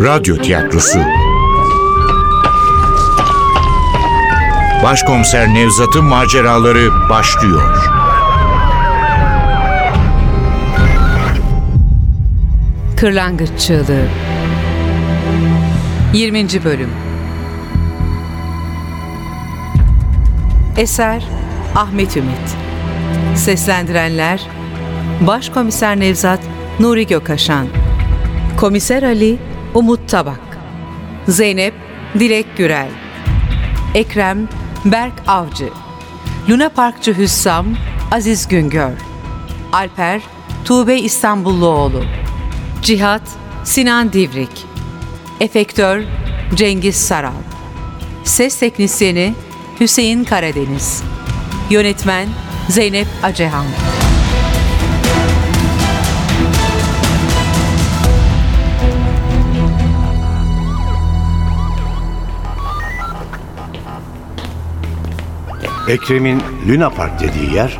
[0.00, 0.98] Radyo Tiyatrosu
[4.82, 7.90] Başkomiser Nevzat'ın maceraları başlıyor.
[12.96, 14.04] Kırlangıç Çığlığı
[16.14, 16.64] 20.
[16.64, 16.90] Bölüm
[20.76, 21.24] Eser
[21.76, 22.56] Ahmet Ümit
[23.34, 24.46] Seslendirenler
[25.26, 26.40] Başkomiser Nevzat
[26.80, 27.66] Nuri Gökaşan
[28.56, 30.58] Komiser Ali Umut Tabak
[31.28, 31.74] Zeynep
[32.18, 32.88] Dilek Gürel
[33.94, 34.48] Ekrem
[34.84, 35.68] Berk Avcı
[36.48, 37.66] Luna Parkçı Hüssam
[38.12, 38.92] Aziz Güngör
[39.72, 40.22] Alper
[40.64, 42.04] Tuğbe İstanbulluoğlu
[42.82, 43.22] Cihat
[43.64, 44.66] Sinan Divrik
[45.40, 46.02] Efektör
[46.54, 47.42] Cengiz Saral
[48.24, 49.34] Ses Teknisyeni
[49.80, 51.02] Hüseyin Karadeniz
[51.70, 52.28] Yönetmen
[52.68, 53.66] Zeynep Acehan
[65.88, 67.78] Ekrem'in Luna Park dediği yer,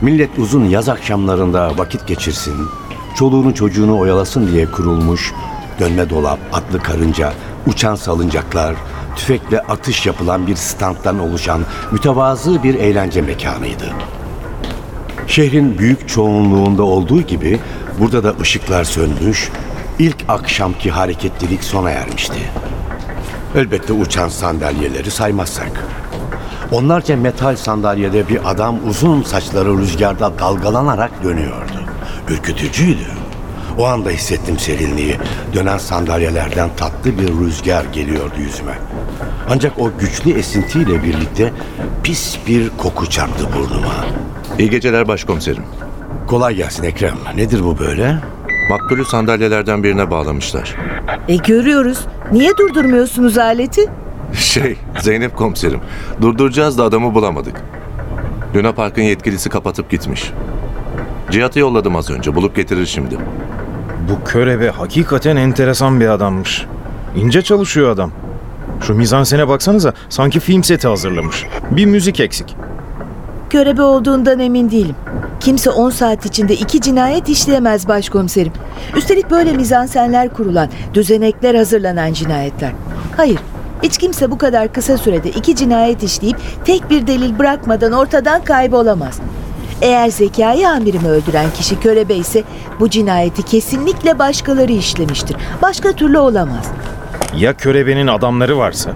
[0.00, 2.68] millet uzun yaz akşamlarında vakit geçirsin,
[3.16, 5.32] çoluğunu çocuğunu oyalasın diye kurulmuş
[5.80, 7.32] dönme dolap, atlı karınca,
[7.66, 8.74] uçan salıncaklar,
[9.16, 11.60] tüfekle atış yapılan bir standtan oluşan
[11.92, 13.92] mütevazı bir eğlence mekanıydı.
[15.26, 17.60] Şehrin büyük çoğunluğunda olduğu gibi
[18.00, 19.50] burada da ışıklar sönmüş,
[19.98, 22.38] ilk akşamki hareketlilik sona ermişti.
[23.54, 26.03] Elbette uçan sandalyeleri saymazsak.
[26.72, 31.72] Onlarca metal sandalyede bir adam uzun saçları rüzgarda dalgalanarak dönüyordu.
[32.28, 33.06] Ürkütücüydü.
[33.78, 35.16] O anda hissettim serinliği.
[35.54, 38.78] Dönen sandalyelerden tatlı bir rüzgar geliyordu yüzüme.
[39.50, 41.52] Ancak o güçlü esintiyle birlikte
[42.02, 43.94] pis bir koku çarptı burnuma.
[44.58, 45.62] İyi geceler başkomiserim.
[46.26, 47.16] Kolay gelsin Ekrem.
[47.36, 48.16] Nedir bu böyle?
[48.70, 50.74] Maktulü sandalyelerden birine bağlamışlar.
[51.28, 51.98] E görüyoruz.
[52.32, 53.90] Niye durdurmuyorsunuz aleti?
[54.38, 55.80] Şey, Zeynep komiserim.
[56.20, 57.62] Durduracağız da adamı bulamadık.
[58.56, 60.30] Luna Park'ın yetkilisi kapatıp gitmiş.
[61.30, 62.34] Cihat'ı yolladım az önce.
[62.34, 63.18] Bulup getirir şimdi.
[64.08, 66.66] Bu körebe hakikaten enteresan bir adammış.
[67.16, 68.10] İnce çalışıyor adam.
[68.80, 71.46] Şu mizansene baksanıza sanki film seti hazırlamış.
[71.70, 72.56] Bir müzik eksik.
[73.50, 74.96] Görebe olduğundan emin değilim.
[75.40, 78.52] Kimse 10 saat içinde iki cinayet işleyemez başkomiserim.
[78.96, 82.72] Üstelik böyle mizansenler kurulan, düzenekler hazırlanan cinayetler.
[83.16, 83.38] Hayır,
[83.84, 89.20] hiç kimse bu kadar kısa sürede iki cinayet işleyip tek bir delil bırakmadan ortadan kaybolamaz.
[89.82, 92.42] Eğer Zekai amirimi öldüren kişi körebe ise
[92.80, 95.36] bu cinayeti kesinlikle başkaları işlemiştir.
[95.62, 96.70] Başka türlü olamaz.
[97.36, 98.90] Ya körebenin adamları varsa?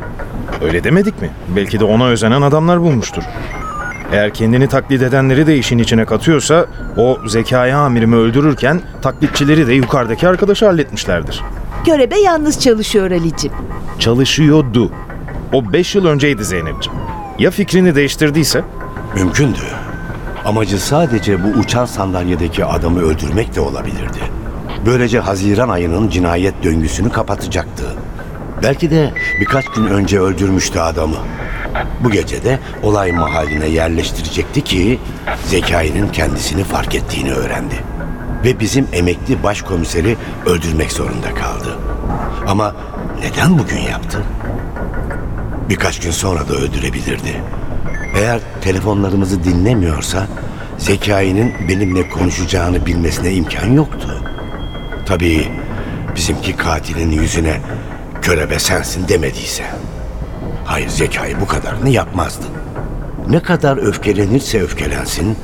[0.62, 1.30] Öyle demedik mi?
[1.56, 3.22] Belki de ona özenen adamlar bulmuştur.
[4.12, 6.66] Eğer kendini taklit edenleri de işin içine katıyorsa
[6.96, 11.42] o Zekai amirimi öldürürken taklitçileri de yukarıdaki arkadaşı halletmişlerdir.
[11.84, 13.52] Körebe yalnız çalışıyor Ali'cim.
[13.98, 14.90] Çalışıyordu.
[15.52, 16.98] O 5 yıl önceydi Zeynep'ciğim.
[17.38, 18.64] Ya fikrini değiştirdiyse?
[19.14, 19.58] Mümkündü.
[20.44, 24.18] Amacı sadece bu uçan sandalyedeki adamı öldürmek de olabilirdi.
[24.86, 27.84] Böylece Haziran ayının cinayet döngüsünü kapatacaktı.
[28.62, 31.16] Belki de birkaç gün önce öldürmüştü adamı.
[32.04, 34.98] Bu gece de olay mahalline yerleştirecekti ki
[35.46, 37.74] Zekai'nin kendisini fark ettiğini öğrendi.
[38.44, 40.16] Ve bizim emekli başkomiseri
[40.46, 41.78] öldürmek zorunda kaldı.
[42.46, 42.74] Ama
[43.20, 44.22] neden bugün yaptı?
[45.68, 47.42] Birkaç gün sonra da öldürebilirdi.
[48.16, 50.26] Eğer telefonlarımızı dinlemiyorsa
[50.78, 54.24] Zekai'nin benimle konuşacağını bilmesine imkan yoktu.
[55.06, 55.48] Tabii
[56.16, 57.60] bizimki katilin yüzüne
[58.22, 59.64] körebe sensin demediyse.
[60.64, 62.44] Hayır Zekai bu kadarını yapmazdı.
[63.28, 65.36] Ne kadar öfkelenirse öfkelensin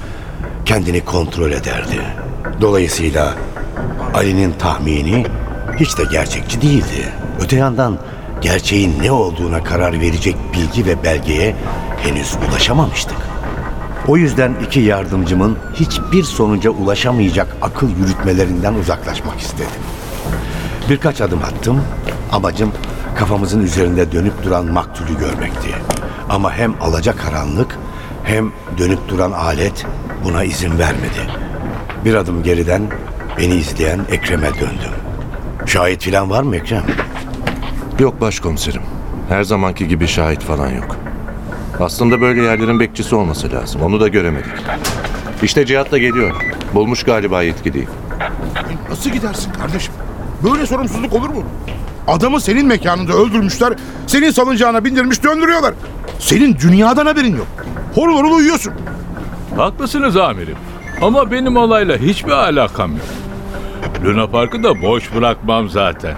[0.65, 2.01] kendini kontrol ederdi.
[2.61, 3.35] Dolayısıyla
[4.15, 5.27] Ali'nin tahmini
[5.77, 7.13] hiç de gerçekçi değildi.
[7.41, 7.99] Öte yandan
[8.41, 11.57] gerçeğin ne olduğuna karar verecek bilgi ve belgeye
[12.03, 13.17] henüz ulaşamamıştık.
[14.09, 19.83] O yüzden iki yardımcımın hiçbir sonuca ulaşamayacak akıl yürütmelerinden uzaklaşmak istedim.
[20.91, 21.83] Birkaç adım attım.
[22.33, 22.73] Amacım
[23.19, 25.69] kafamızın üzerinde dönüp duran maktulü görmekti.
[26.29, 27.79] Ama hem alacakaranlık
[28.25, 29.87] hem dönüp duran alet
[30.25, 31.31] buna izin vermedi.
[32.05, 32.83] Bir adım geriden
[33.39, 34.93] beni izleyen Ekrem'e döndüm.
[35.67, 36.83] Şahit filan var mı Ekrem?
[37.99, 38.83] Yok başkomiserim.
[39.29, 40.97] Her zamanki gibi şahit falan yok.
[41.81, 43.83] Aslında böyle yerlerin bekçisi olması lazım.
[43.83, 44.53] Onu da göremedik.
[45.43, 46.33] İşte Cihat da geliyor.
[46.75, 47.89] Bulmuş galiba yetkiliyi.
[48.91, 49.93] Nasıl gidersin kardeşim?
[50.51, 51.43] Böyle sorumsuzluk olur mu?
[52.09, 53.73] Adamı senin mekanında öldürmüşler,
[54.07, 55.75] senin salıncağına bindirmiş döndürüyorlar.
[56.19, 57.47] Senin dünyadan haberin yok.
[57.95, 58.73] Horul horul uyuyorsun.
[59.57, 60.57] Haklısınız amirim.
[61.03, 63.07] Ama benim olayla hiçbir alakam yok.
[64.05, 66.15] Luna Park'ı da boş bırakmam zaten.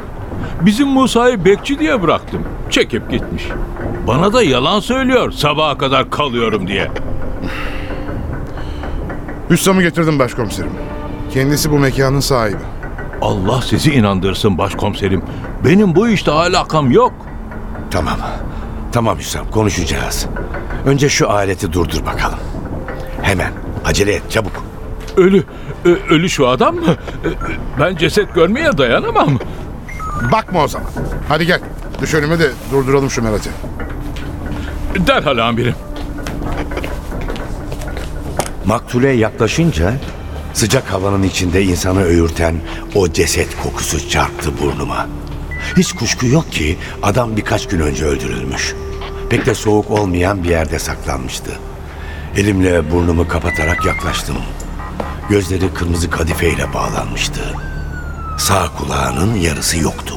[0.61, 2.43] Bizim Musa'yı bekçi diye bıraktım.
[2.71, 3.45] Çekip gitmiş.
[4.07, 6.91] Bana da yalan söylüyor sabaha kadar kalıyorum diye.
[9.51, 10.71] Hüssam'ı getirdim başkomiserim.
[11.33, 12.57] Kendisi bu mekanın sahibi.
[13.23, 15.23] Allah sizi inandırsın başkomiserim.
[15.65, 17.13] Benim bu işte alakam yok.
[17.91, 18.19] Tamam.
[18.93, 20.27] Tamam Hüsam konuşacağız.
[20.87, 22.39] Önce şu aleti durdur bakalım.
[23.23, 23.53] Hemen.
[23.85, 24.66] Acele et çabuk.
[25.17, 25.45] Ölü,
[26.11, 26.97] ölü şu adam mı?
[27.81, 29.39] Ben ceset görmeye dayanamam.
[30.33, 30.89] Bakma o zaman.
[31.29, 31.61] Hadi gel.
[32.01, 33.51] Düş önüme de durduralım şu Merat'ı.
[35.07, 35.75] Derhal amirim.
[38.65, 39.95] Maktule yaklaşınca
[40.55, 42.55] sıcak havanın içinde insanı öğürten
[42.95, 45.07] o ceset kokusu çarptı burnuma.
[45.77, 48.75] Hiç kuşku yok ki adam birkaç gün önce öldürülmüş.
[49.31, 51.51] Pek de soğuk olmayan bir yerde saklanmıştı.
[52.37, 54.37] Elimle burnumu kapatarak yaklaştım.
[55.31, 57.41] Gözleri kırmızı kadifeyle bağlanmıştı.
[58.39, 60.15] Sağ kulağının yarısı yoktu.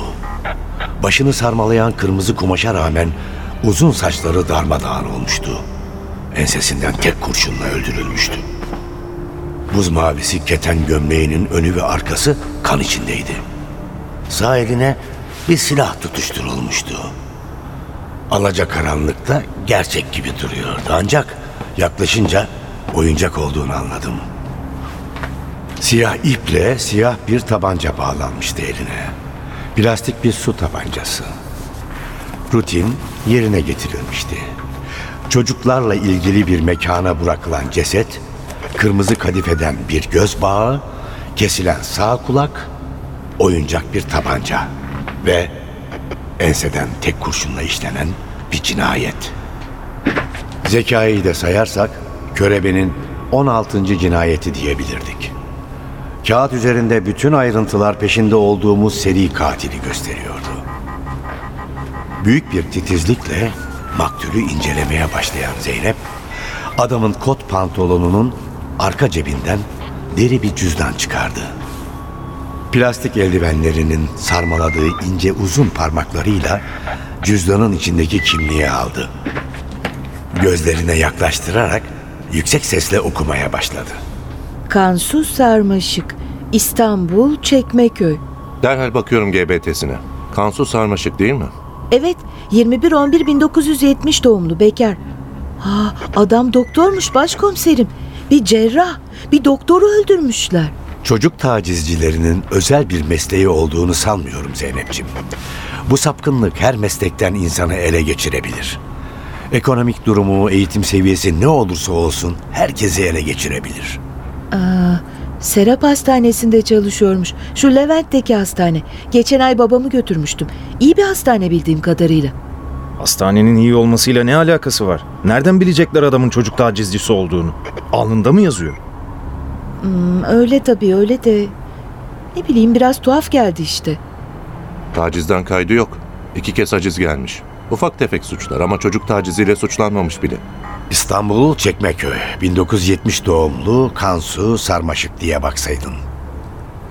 [1.04, 3.10] Başını sarmalayan kırmızı kumaşa rağmen
[3.64, 5.62] uzun saçları darmadağın olmuştu.
[6.36, 8.40] Ensesinden tek kurşunla öldürülmüştü.
[9.76, 13.36] Buz mavisi keten gömleğinin önü ve arkası kan içindeydi.
[14.30, 14.98] Sağ eline
[15.50, 16.96] bir silah tutuşturulmuştu.
[18.32, 21.38] Alacakaranlıkta gerçek gibi duruyordu ancak
[21.78, 22.48] yaklaşınca
[22.96, 24.14] oyuncak olduğunu anladım.
[25.80, 29.10] Siyah iple siyah bir tabanca bağlanmıştı eline.
[29.76, 31.24] Plastik bir su tabancası.
[32.54, 32.96] Rutin
[33.28, 34.36] yerine getirilmişti.
[35.30, 38.22] Çocuklarla ilgili bir mekana bırakılan ceset,
[38.78, 40.82] kırmızı kadifeden bir göz bağı,
[41.36, 42.70] kesilen sağ kulak,
[43.40, 44.68] oyuncak bir tabanca
[45.26, 45.52] ve
[46.40, 48.08] enseden tek kurşunla işlenen
[48.52, 49.32] bir cinayet.
[50.68, 51.90] Zekayı da sayarsak
[52.36, 52.94] körebenin
[53.32, 53.86] 16.
[53.86, 55.39] cinayeti diyebilirdik.
[56.30, 60.48] Kağıt üzerinde bütün ayrıntılar peşinde olduğumuz seri katili gösteriyordu.
[62.26, 63.52] Büyük bir titizlikle
[63.98, 65.96] maktulü incelemeye başlayan Zeynep,
[66.78, 68.36] adamın kot pantolonunun
[68.80, 69.60] arka cebinden
[70.18, 71.40] deri bir cüzdan çıkardı.
[72.72, 76.62] Plastik eldivenlerinin sarmaladığı ince uzun parmaklarıyla
[77.24, 79.10] cüzdanın içindeki kimliği aldı.
[80.42, 81.84] Gözlerine yaklaştırarak
[82.32, 83.92] yüksek sesle okumaya başladı.
[84.70, 86.16] Kansu Sarmaşık,
[86.52, 88.18] İstanbul, Çekmeköy.
[88.64, 89.96] Derhal bakıyorum GBT'sine.
[90.36, 91.46] Kansu sarmaşık değil mi?
[91.92, 92.18] Evet,
[92.52, 94.98] 21-11-1970 doğumlu bekar.
[95.60, 97.88] Ha, adam doktormuş başkomiserim.
[98.32, 98.98] Bir cerrah,
[99.32, 100.70] bir doktoru öldürmüşler.
[101.04, 105.12] Çocuk tacizcilerinin özel bir mesleği olduğunu sanmıyorum Zeynep'ciğim.
[105.90, 108.80] Bu sapkınlık her meslekten insanı ele geçirebilir.
[109.52, 114.00] Ekonomik durumu, eğitim seviyesi ne olursa olsun herkesi ele geçirebilir.
[115.40, 117.34] Serap Hastanesi'nde çalışıyormuş.
[117.56, 118.82] Şu Levent'teki hastane.
[119.12, 120.48] Geçen ay babamı götürmüştüm.
[120.80, 122.32] İyi bir hastane bildiğim kadarıyla.
[123.00, 125.04] Hastanenin iyi olmasıyla ne alakası var?
[125.26, 127.54] Nereden bilecekler adamın çocuk tacizcisi olduğunu?
[127.94, 128.78] Alnında mı yazıyor?
[129.82, 131.46] Hmm, öyle tabii öyle de...
[132.36, 133.98] Ne bileyim biraz tuhaf geldi işte.
[134.96, 135.98] Tacizden kaydı yok.
[136.36, 137.42] İki kez haciz gelmiş.
[137.72, 140.38] Ufak tefek suçlar ama çocuk taciziyle suçlanmamış bile.
[140.92, 145.94] İstanbul Çekmeköy, 1970 doğumlu Kansu Sarmaşık diye baksaydın.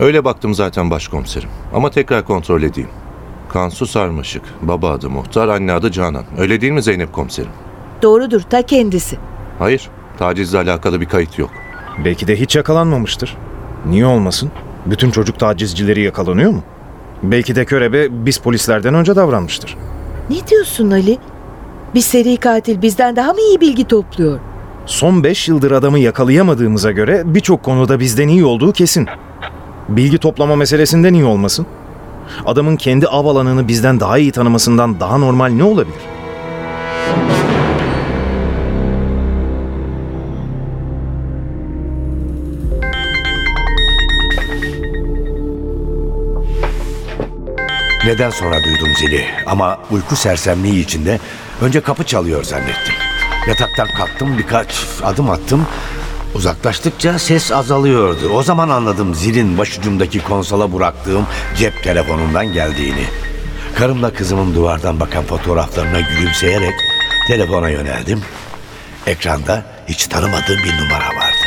[0.00, 1.48] Öyle baktım zaten başkomiserim.
[1.74, 2.90] Ama tekrar kontrol edeyim.
[3.48, 4.42] Kansu Sarmaşık.
[4.62, 6.24] Baba adı Muhtar, anne adı Canan.
[6.38, 7.50] Öyle değil mi Zeynep komiserim?
[8.02, 9.16] Doğrudur ta kendisi.
[9.58, 11.50] Hayır, tacizle alakalı bir kayıt yok.
[12.04, 13.36] Belki de hiç yakalanmamıştır.
[13.86, 14.50] Niye olmasın?
[14.86, 16.62] Bütün çocuk tacizcileri yakalanıyor mu?
[17.22, 19.76] Belki de körebe biz polislerden önce davranmıştır.
[20.30, 21.18] Ne diyorsun Ali?
[21.94, 24.38] Bir seri katil bizden daha mı iyi bilgi topluyor?
[24.86, 29.06] Son 5 yıldır adamı yakalayamadığımıza göre birçok konuda bizden iyi olduğu kesin.
[29.88, 31.66] Bilgi toplama meselesinden iyi olmasın?
[32.46, 36.00] Adamın kendi av alanını bizden daha iyi tanımasından daha normal ne olabilir?
[48.08, 51.18] Neden sonra duydum zili ama uyku sersemliği içinde
[51.62, 52.94] önce kapı çalıyor zannettim.
[53.48, 55.66] Yataktan kalktım birkaç adım attım.
[56.34, 58.28] Uzaklaştıkça ses azalıyordu.
[58.34, 63.04] O zaman anladım zilin başucumdaki konsola bıraktığım cep telefonundan geldiğini.
[63.78, 66.74] Karımla kızımın duvardan bakan fotoğraflarına gülümseyerek
[67.28, 68.20] telefona yöneldim.
[69.06, 71.46] Ekranda hiç tanımadığım bir numara vardı.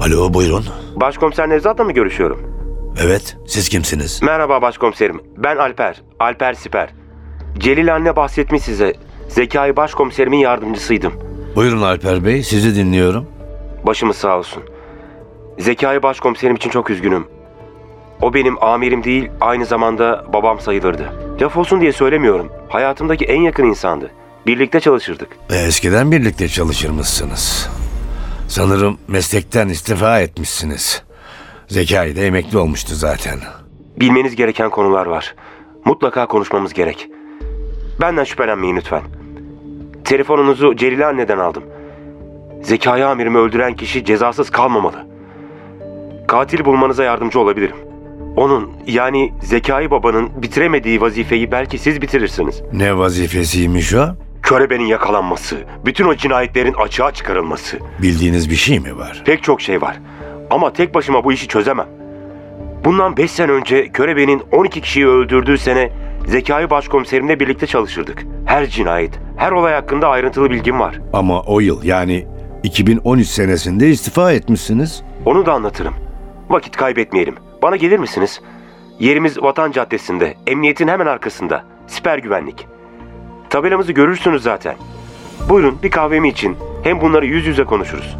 [0.00, 0.64] Alo buyurun.
[0.96, 2.53] Başkomiser Nevzat'la mı görüşüyorum?
[3.00, 4.22] Evet siz kimsiniz?
[4.22, 5.20] Merhaba başkomiserim.
[5.36, 6.02] Ben Alper.
[6.20, 6.88] Alper Siper.
[7.58, 8.92] Celil anne bahsetmiş size.
[9.28, 11.12] Zekai başkomiserimin yardımcısıydım.
[11.56, 13.26] Buyurun Alper Bey sizi dinliyorum.
[13.86, 14.62] Başımız sağ olsun.
[15.58, 17.26] Zekai başkomiserim için çok üzgünüm.
[18.22, 21.12] O benim amirim değil, aynı zamanda babam sayılırdı.
[21.40, 22.52] Laf olsun diye söylemiyorum.
[22.68, 24.10] Hayatımdaki en yakın insandı.
[24.46, 25.28] Birlikte çalışırdık.
[25.50, 27.68] E, Eskiden birlikte çalışırmışsınız.
[28.48, 31.02] Sanırım meslekten istifa etmişsiniz.
[31.74, 33.38] Zekai de emekli olmuştu zaten.
[34.00, 35.34] Bilmeniz gereken konular var.
[35.84, 37.08] Mutlaka konuşmamız gerek.
[38.00, 39.02] Benden şüphelenmeyin lütfen.
[40.04, 41.62] Telefonunuzu Celile anneden aldım.
[42.62, 45.06] Zekai amirimi öldüren kişi cezasız kalmamalı.
[46.28, 47.76] Katil bulmanıza yardımcı olabilirim.
[48.36, 52.62] Onun yani Zekai babanın bitiremediği vazifeyi belki siz bitirirsiniz.
[52.72, 54.06] Ne vazifesiymiş o?
[54.42, 57.78] Körebenin yakalanması, bütün o cinayetlerin açığa çıkarılması.
[58.02, 59.22] Bildiğiniz bir şey mi var?
[59.26, 60.00] Pek çok şey var.
[60.50, 61.86] Ama tek başıma bu işi çözemem.
[62.84, 65.90] Bundan 5 sene önce Körebe'nin 12 kişiyi öldürdüğü sene
[66.26, 68.26] Zekai Başkomiserimle birlikte çalışırdık.
[68.46, 71.00] Her cinayet, her olay hakkında ayrıntılı bilgim var.
[71.12, 72.26] Ama o yıl yani
[72.62, 75.02] 2013 senesinde istifa etmişsiniz.
[75.26, 75.94] Onu da anlatırım.
[76.50, 77.34] Vakit kaybetmeyelim.
[77.62, 78.40] Bana gelir misiniz?
[78.98, 81.64] Yerimiz Vatan Caddesi'nde, emniyetin hemen arkasında.
[81.86, 82.66] Siper güvenlik.
[83.50, 84.74] Tabelamızı görürsünüz zaten.
[85.48, 86.56] Buyurun bir kahvemi için.
[86.82, 88.16] Hem bunları yüz yüze konuşuruz.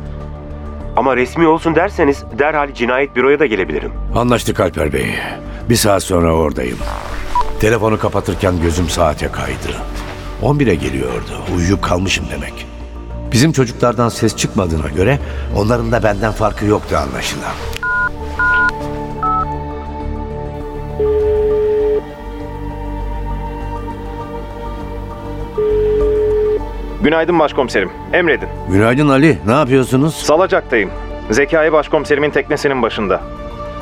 [0.96, 3.92] Ama resmi olsun derseniz derhal cinayet büroya da gelebilirim.
[4.14, 5.06] Anlaştık Alper Bey.
[5.68, 6.78] Bir saat sonra oradayım.
[7.60, 9.76] Telefonu kapatırken gözüm saate kaydı.
[10.42, 11.32] 11'e geliyordu.
[11.56, 12.66] Uyuyup kalmışım demek.
[13.32, 15.18] Bizim çocuklardan ses çıkmadığına göre
[15.56, 17.52] onların da benden farkı yoktu anlaşılan.
[27.04, 27.90] Günaydın başkomiserim.
[28.12, 28.49] Emredin.
[28.70, 29.38] Günaydın Ali.
[29.46, 30.14] Ne yapıyorsunuz?
[30.14, 30.90] Salacak'tayım.
[31.30, 33.20] Zekai başkomiserimin teknesinin başında.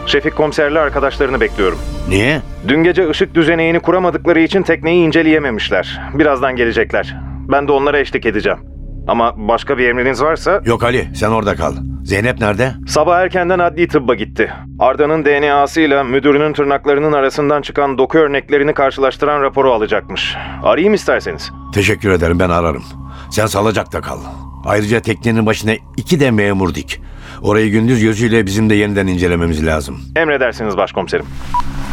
[0.07, 1.79] Şefik komiserle arkadaşlarını bekliyorum.
[2.09, 2.41] Niye?
[2.69, 6.01] Dün gece ışık düzeneğini kuramadıkları için tekneyi inceleyememişler.
[6.15, 7.17] Birazdan gelecekler.
[7.53, 8.59] Ben de onlara eşlik edeceğim.
[9.09, 11.73] Ama başka bir emriniz varsa Yok Ali sen orada kal.
[12.05, 12.73] Zeynep nerede?
[12.87, 14.53] sabah erkenden adli tıbba gitti.
[14.79, 20.37] Arda'nın DNA'sıyla müdürünün tırnaklarının arasından çıkan doku örneklerini karşılaştıran raporu alacakmış.
[20.63, 21.51] Arayayım isterseniz.
[21.75, 22.83] Teşekkür ederim ben ararım.
[23.33, 24.19] Sen salacakta kal.
[24.65, 27.01] Ayrıca teknenin başına iki de memur dik.
[27.43, 30.01] Orayı gündüz gözüyle bizim de yeniden incelememiz lazım.
[30.17, 31.27] Emredersiniz başkomiserim.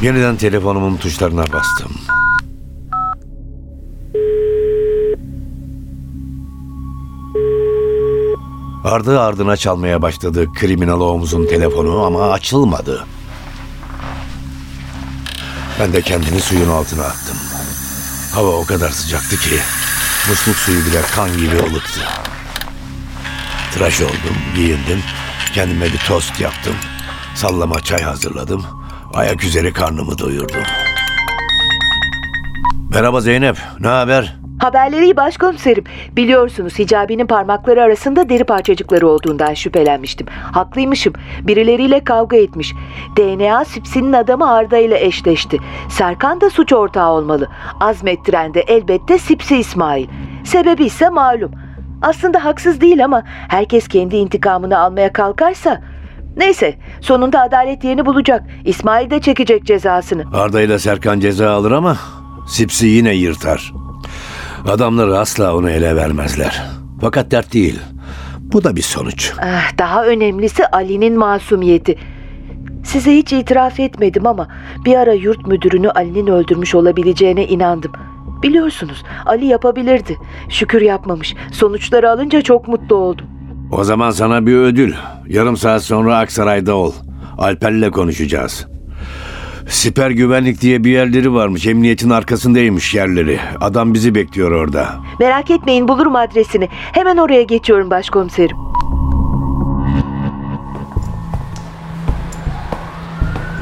[0.02, 1.92] Yeniden telefonumun tuşlarına bastım.
[8.84, 13.06] Ardı ardına çalmaya başladı kriminalomuzun telefonu ama açılmadı.
[15.80, 17.38] Ben de kendini suyun altına attım.
[18.34, 19.56] Hava o kadar sıcaktı ki
[20.28, 22.02] musluk suyu bile kan gibi ılıktı.
[23.74, 25.04] Tıraş oldum, giyindim,
[25.54, 26.76] kendime bir tost yaptım.
[27.36, 28.66] Sallama çay hazırladım.
[29.14, 30.64] Ayak üzeri karnımı doyurdum.
[32.90, 34.39] Merhaba Zeynep, ne haber?
[34.60, 35.84] Haberleri başkomiserim.
[36.16, 40.28] Biliyorsunuz Hicabi'nin parmakları arasında deri parçacıkları olduğundan şüphelenmiştim.
[40.52, 41.14] Haklıymışım.
[41.42, 42.74] Birileriyle kavga etmiş.
[43.18, 45.58] DNA Sipsi'nin adamı Arda ile eşleşti.
[45.90, 47.48] Serkan da suç ortağı olmalı.
[47.80, 50.08] Azmettiren de elbette Sipsi İsmail.
[50.44, 51.52] Sebebi ise malum.
[52.02, 55.82] Aslında haksız değil ama herkes kendi intikamını almaya kalkarsa...
[56.38, 58.44] Neyse sonunda adalet yerini bulacak.
[58.66, 60.24] İsmail de çekecek cezasını.
[60.34, 61.98] Arda ile Serkan ceza alır ama
[62.48, 63.74] Sipsi yine yırtar.
[64.68, 66.62] Adamları asla onu ele vermezler.
[67.02, 67.80] Fakat dert değil.
[68.40, 69.32] Bu da bir sonuç.
[69.42, 71.96] Ah, Daha önemlisi Ali'nin masumiyeti.
[72.84, 74.48] Size hiç itiraf etmedim ama
[74.86, 77.92] bir ara yurt müdürünü Ali'nin öldürmüş olabileceğine inandım.
[78.44, 80.18] Biliyorsunuz Ali yapabilirdi.
[80.50, 81.36] Şükür yapmamış.
[81.52, 83.26] Sonuçları alınca çok mutlu oldum.
[83.72, 84.94] O zaman sana bir ödül.
[85.28, 86.94] Yarım saat sonra Aksaray'da ol.
[87.38, 88.68] Alper'le konuşacağız.
[89.70, 91.68] Siper güvenlik diye bir yerleri varmış.
[91.68, 93.40] Emniyetin arkasındaymış yerleri.
[93.62, 94.96] Adam bizi bekliyor orada.
[95.20, 96.70] Merak etmeyin bulurum adresini.
[96.72, 98.58] Hemen oraya geçiyorum başkomiserim.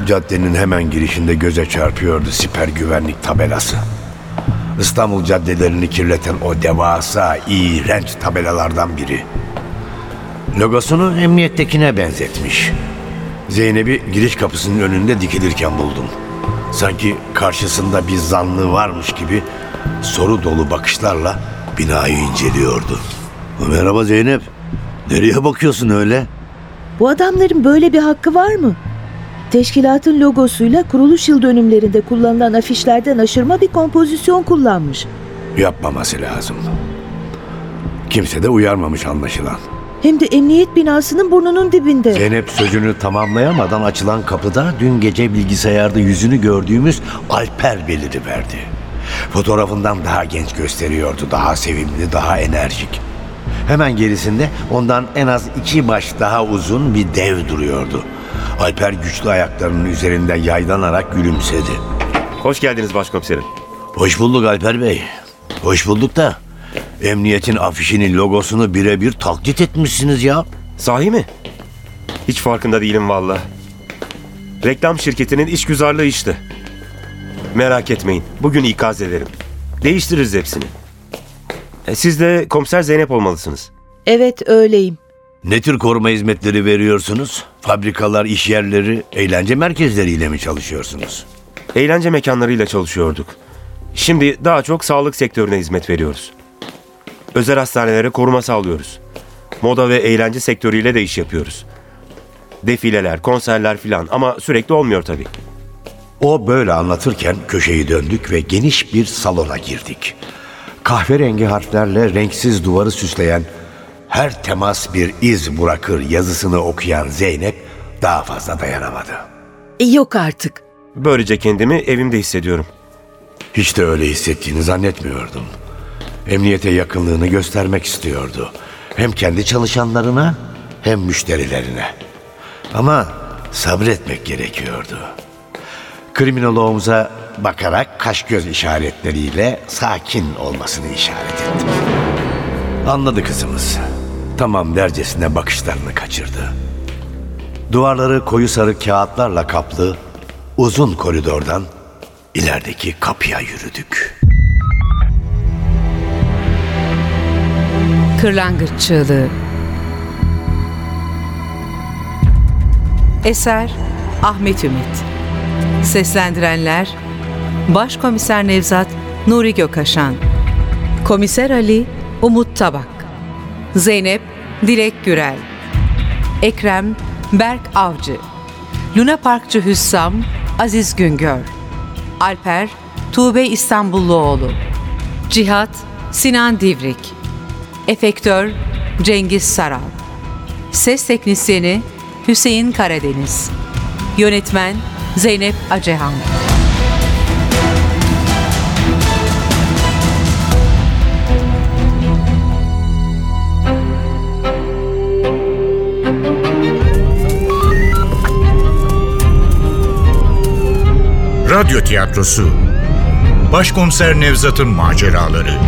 [0.06, 3.76] Caddenin hemen girişinde göze çarpıyordu siper güvenlik tabelası.
[4.80, 9.22] İstanbul caddelerini kirleten o devasa, iğrenç tabelalardan biri.
[10.60, 12.72] Logosunu emniyettekine benzetmiş.
[13.48, 16.04] Zeynep'i giriş kapısının önünde dikilirken buldum.
[16.72, 19.42] Sanki karşısında bir zanlı varmış gibi
[20.02, 21.38] soru dolu bakışlarla
[21.78, 22.98] binayı inceliyordu.
[23.70, 24.42] Merhaba Zeynep.
[25.10, 26.26] Nereye bakıyorsun öyle?
[27.00, 28.74] Bu adamların böyle bir hakkı var mı?
[29.50, 35.06] Teşkilatın logosuyla kuruluş yıl dönümlerinde kullanılan afişlerden aşırma bir kompozisyon kullanmış.
[35.58, 36.56] Yapmaması lazım.
[38.10, 39.58] Kimse de uyarmamış anlaşılan.
[40.02, 42.12] Hem de emniyet binasının burnunun dibinde.
[42.12, 47.00] Zeynep sözünü tamamlayamadan açılan kapıda dün gece bilgisayarda yüzünü gördüğümüz
[47.30, 48.58] Alper beliriverdi.
[49.32, 53.00] Fotoğrafından daha genç gösteriyordu, daha sevimli, daha enerjik.
[53.68, 58.02] Hemen gerisinde ondan en az iki baş daha uzun bir dev duruyordu.
[58.60, 61.72] Alper güçlü ayaklarının üzerinden yaylanarak gülümsedi.
[62.42, 63.44] Hoş geldiniz başkomiserim.
[63.94, 65.02] Hoş bulduk Alper Bey.
[65.62, 66.36] Hoş bulduk da
[67.02, 70.44] emniyetin afişinin logosunu birebir taklit etmişsiniz ya.
[70.76, 71.26] Sahi mi?
[72.28, 73.38] Hiç farkında değilim valla.
[74.64, 76.36] Reklam şirketinin işgüzarlığı işte.
[77.54, 78.22] Merak etmeyin.
[78.40, 79.26] Bugün ikaz ederim.
[79.82, 80.64] Değiştiririz hepsini.
[81.86, 83.70] E, Siz de komiser Zeynep olmalısınız.
[84.06, 84.98] Evet öyleyim.
[85.44, 87.44] Ne tür koruma hizmetleri veriyorsunuz?
[87.60, 91.26] Fabrikalar, iş yerleri, eğlence merkezleriyle mi çalışıyorsunuz?
[91.76, 93.26] Eğlence mekanlarıyla çalışıyorduk.
[93.94, 96.32] Şimdi daha çok sağlık sektörüne hizmet veriyoruz.
[97.34, 98.98] Özel hastanelere koruma sağlıyoruz.
[99.62, 101.66] Moda ve eğlence sektörüyle de iş yapıyoruz.
[102.62, 105.26] Defileler, konserler filan ama sürekli olmuyor tabii.
[106.20, 110.14] O böyle anlatırken köşeyi döndük ve geniş bir salona girdik.
[110.82, 113.44] Kahverengi harflerle renksiz duvarı süsleyen
[114.08, 117.54] her temas bir iz bırakır yazısını okuyan Zeynep
[118.02, 119.12] daha fazla dayanamadı.
[119.80, 120.62] Yok artık.
[120.96, 122.66] Böylece kendimi evimde hissediyorum.
[123.54, 125.44] Hiç de öyle hissettiğini zannetmiyordum.
[126.28, 128.52] Emniyete yakınlığını göstermek istiyordu.
[128.96, 130.34] Hem kendi çalışanlarına
[130.82, 131.94] hem müşterilerine.
[132.74, 133.08] Ama
[133.52, 134.98] sabretmek gerekiyordu.
[136.14, 141.68] Kriminoloğumuza bakarak kaş göz işaretleriyle sakin olmasını işaret ettim.
[142.88, 143.78] Anladı kızımız.
[144.38, 146.52] Tamam dercesine bakışlarını kaçırdı.
[147.72, 149.96] Duvarları koyu sarı kağıtlarla kaplı
[150.56, 151.64] uzun koridordan
[152.34, 154.17] ilerideki kapıya yürüdük.
[158.20, 159.28] Kırlangıç Çığlığı.
[163.24, 163.70] Eser
[164.22, 165.04] Ahmet Ümit.
[165.82, 166.88] Seslendirenler
[167.68, 168.86] Başkomiser Nevzat
[169.26, 170.14] Nuri Gökaşan
[171.04, 171.86] Komiser Ali
[172.22, 172.88] Umut Tabak.
[173.76, 174.22] Zeynep
[174.66, 175.36] Dilek Gürel.
[176.42, 176.96] Ekrem
[177.32, 178.16] Berk Avcı.
[178.96, 180.14] Luna Parkçı Hüssam
[180.58, 181.40] Aziz Güngör.
[182.20, 182.68] Alper
[183.12, 184.50] Tuğbe İstanbulluoğlu.
[185.30, 185.70] Cihat
[186.12, 187.17] Sinan Divrik
[187.88, 188.50] Efektör
[189.02, 189.80] Cengiz Saral.
[190.72, 191.82] Ses Teknisyeni
[192.28, 193.50] Hüseyin Karadeniz.
[194.18, 194.76] Yönetmen
[195.16, 196.12] Zeynep Acehan.
[211.50, 212.50] Radyo tiyatrosu.
[213.52, 215.67] Başkomiser Nevzat'ın maceraları